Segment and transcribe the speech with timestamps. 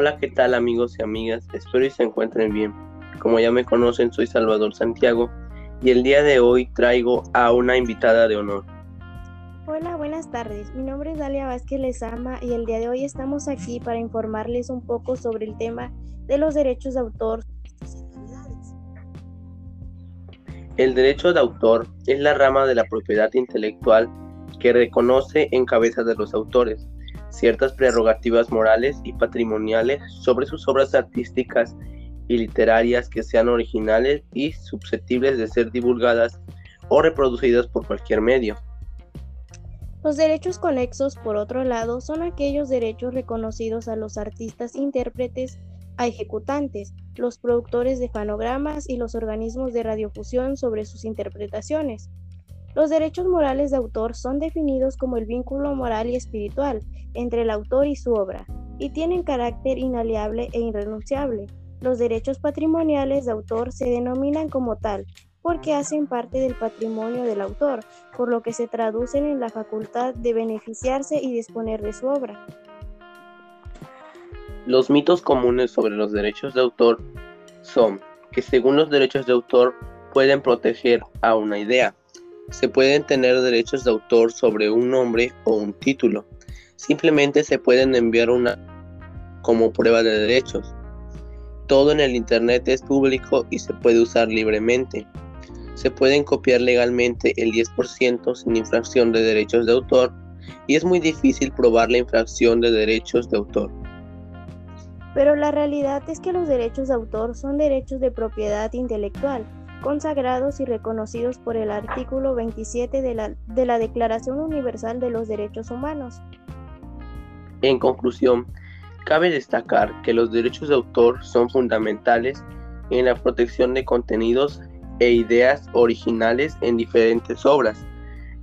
[0.00, 1.48] Hola, ¿qué tal amigos y amigas?
[1.52, 2.72] Espero y se encuentren bien.
[3.18, 5.28] Como ya me conocen, soy Salvador Santiago
[5.82, 8.64] y el día de hoy traigo a una invitada de honor.
[9.66, 10.72] Hola, buenas tardes.
[10.72, 14.70] Mi nombre es Dalia Vázquez Lezama y el día de hoy estamos aquí para informarles
[14.70, 15.92] un poco sobre el tema
[16.28, 17.40] de los derechos de autor.
[20.76, 24.08] El derecho de autor es la rama de la propiedad intelectual
[24.60, 26.86] que reconoce en cabeza de los autores
[27.30, 31.76] ciertas prerrogativas morales y patrimoniales sobre sus obras artísticas
[32.28, 36.40] y literarias que sean originales y susceptibles de ser divulgadas
[36.88, 38.56] o reproducidas por cualquier medio.
[40.04, 45.58] Los derechos conexos, por otro lado, son aquellos derechos reconocidos a los artistas intérpretes,
[45.98, 52.10] ejecutantes, los productores de fanogramas y los organismos de radiofusión sobre sus interpretaciones.
[52.78, 56.80] Los derechos morales de autor son definidos como el vínculo moral y espiritual
[57.12, 58.46] entre el autor y su obra,
[58.78, 61.46] y tienen carácter inaliable e irrenunciable.
[61.80, 65.06] Los derechos patrimoniales de autor se denominan como tal
[65.42, 67.80] porque hacen parte del patrimonio del autor,
[68.16, 72.46] por lo que se traducen en la facultad de beneficiarse y disponer de su obra.
[74.66, 77.00] Los mitos comunes sobre los derechos de autor
[77.62, 79.74] son que según los derechos de autor
[80.12, 81.94] pueden proteger a una idea,
[82.50, 86.24] se pueden tener derechos de autor sobre un nombre o un título.
[86.76, 88.58] Simplemente se pueden enviar una
[89.42, 90.74] como prueba de derechos.
[91.66, 95.06] Todo en el Internet es público y se puede usar libremente.
[95.74, 100.12] Se pueden copiar legalmente el 10% sin infracción de derechos de autor
[100.66, 103.70] y es muy difícil probar la infracción de derechos de autor.
[105.14, 109.44] Pero la realidad es que los derechos de autor son derechos de propiedad intelectual
[109.82, 115.28] consagrados y reconocidos por el artículo 27 de la, de la Declaración Universal de los
[115.28, 116.20] Derechos Humanos.
[117.62, 118.46] En conclusión,
[119.04, 122.44] cabe destacar que los derechos de autor son fundamentales
[122.90, 124.60] en la protección de contenidos
[125.00, 127.84] e ideas originales en diferentes obras,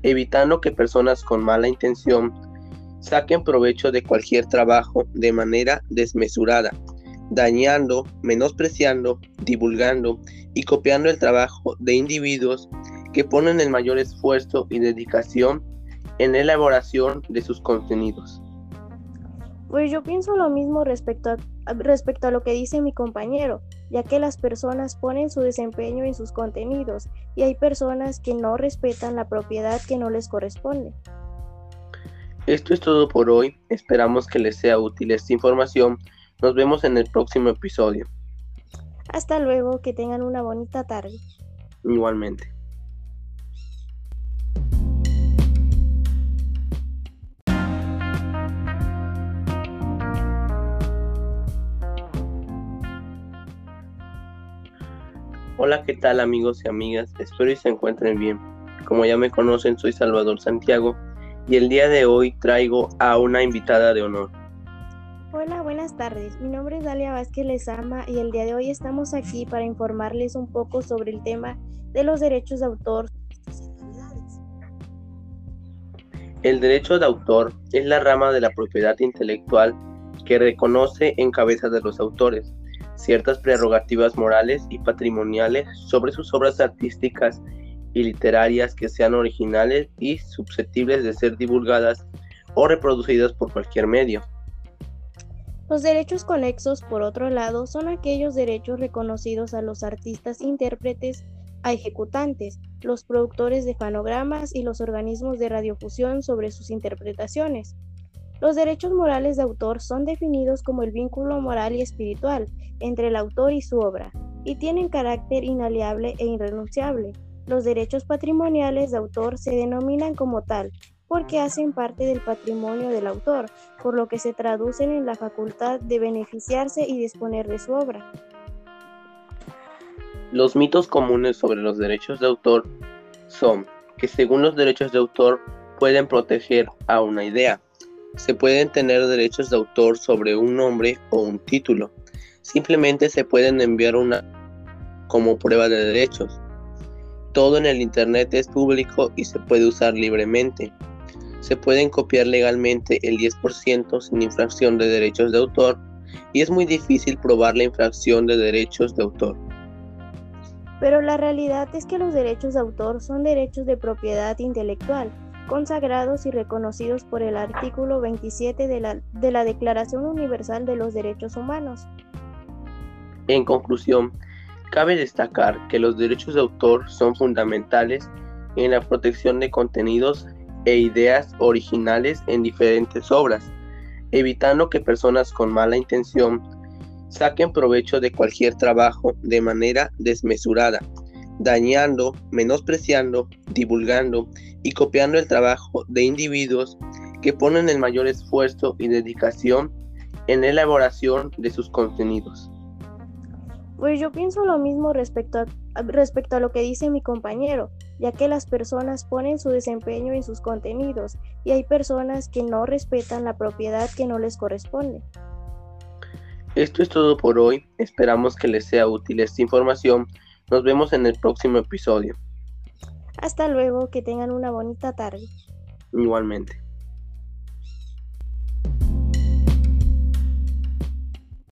[0.03, 2.33] evitando que personas con mala intención
[2.99, 6.71] saquen provecho de cualquier trabajo de manera desmesurada
[7.29, 10.19] dañando, menospreciando, divulgando
[10.53, 12.69] y copiando el trabajo de individuos
[13.13, 15.63] que ponen el mayor esfuerzo y dedicación
[16.19, 18.41] en la elaboración de sus contenidos.
[19.69, 21.37] Pues yo pienso lo mismo respecto a,
[21.73, 26.13] respecto a lo que dice mi compañero, ya que las personas ponen su desempeño en
[26.13, 30.93] sus contenidos y hay personas que no respetan la propiedad que no les corresponde.
[32.47, 35.97] Esto es todo por hoy, esperamos que les sea útil esta información
[36.41, 38.05] nos vemos en el próximo episodio.
[39.09, 41.17] Hasta luego, que tengan una bonita tarde.
[41.83, 42.51] Igualmente.
[55.57, 57.13] Hola, ¿qué tal amigos y amigas?
[57.17, 58.39] Espero y se encuentren bien.
[58.85, 60.95] Como ya me conocen, soy Salvador Santiago
[61.47, 64.44] y el día de hoy traigo a una invitada de honor.
[65.75, 66.39] Buenas tardes.
[66.39, 70.37] Mi nombre es Dalia Vázquez Lezama y el día de hoy estamos aquí para informarles
[70.37, 71.59] un poco sobre el tema
[71.91, 73.09] de los derechos de autor.
[76.43, 79.75] El derecho de autor es la rama de la propiedad intelectual
[80.25, 82.53] que reconoce en cabeza de los autores
[82.95, 87.41] ciertas prerrogativas morales y patrimoniales sobre sus obras artísticas
[87.93, 92.07] y literarias que sean originales y susceptibles de ser divulgadas
[92.53, 94.21] o reproducidas por cualquier medio.
[95.67, 101.25] Los derechos conexos, por otro lado, son aquellos derechos reconocidos a los artistas intérpretes,
[101.63, 107.75] ejecutantes, los productores de fanogramas y los organismos de radiofusión sobre sus interpretaciones.
[108.41, 112.47] Los derechos morales de autor son definidos como el vínculo moral y espiritual
[112.79, 114.11] entre el autor y su obra,
[114.43, 117.13] y tienen carácter inaliable e irrenunciable.
[117.47, 120.71] Los derechos patrimoniales de autor se denominan como tal
[121.07, 123.45] porque hacen parte del patrimonio del autor,
[123.81, 128.11] por lo que se traducen en la facultad de beneficiarse y disponer de su obra.
[130.31, 132.65] Los mitos comunes sobre los derechos de autor
[133.27, 133.65] son
[133.97, 135.39] que según los derechos de autor
[135.79, 137.61] pueden proteger a una idea.
[138.17, 141.91] Se pueden tener derechos de autor sobre un nombre o un título.
[142.41, 144.23] Simplemente se pueden enviar una
[145.07, 146.39] como prueba de derechos.
[147.33, 150.71] Todo en el Internet es público y se puede usar libremente
[151.45, 155.77] se pueden copiar legalmente el 10% sin infracción de derechos de autor
[156.33, 159.37] y es muy difícil probar la infracción de derechos de autor.
[160.79, 165.11] Pero la realidad es que los derechos de autor son derechos de propiedad intelectual,
[165.47, 170.95] consagrados y reconocidos por el artículo 27 de la, de la Declaración Universal de los
[170.95, 171.85] Derechos Humanos.
[173.27, 174.13] En conclusión,
[174.71, 178.09] cabe destacar que los derechos de autor son fundamentales
[178.55, 180.27] en la protección de contenidos
[180.65, 183.51] e ideas originales en diferentes obras,
[184.11, 186.41] evitando que personas con mala intención
[187.09, 190.79] saquen provecho de cualquier trabajo de manera desmesurada,
[191.39, 194.27] dañando, menospreciando, divulgando
[194.63, 196.77] y copiando el trabajo de individuos
[197.21, 199.71] que ponen el mayor esfuerzo y dedicación
[200.27, 202.51] en la elaboración de sus contenidos.
[203.77, 207.69] Pues yo pienso lo mismo respecto a, respecto a lo que dice mi compañero,
[207.99, 212.65] ya que las personas ponen su desempeño en sus contenidos y hay personas que no
[212.65, 215.01] respetan la propiedad que no les corresponde.
[216.55, 220.07] Esto es todo por hoy, esperamos que les sea útil esta información,
[220.49, 222.15] nos vemos en el próximo episodio.
[223.21, 225.25] Hasta luego, que tengan una bonita tarde.
[225.91, 226.64] Igualmente.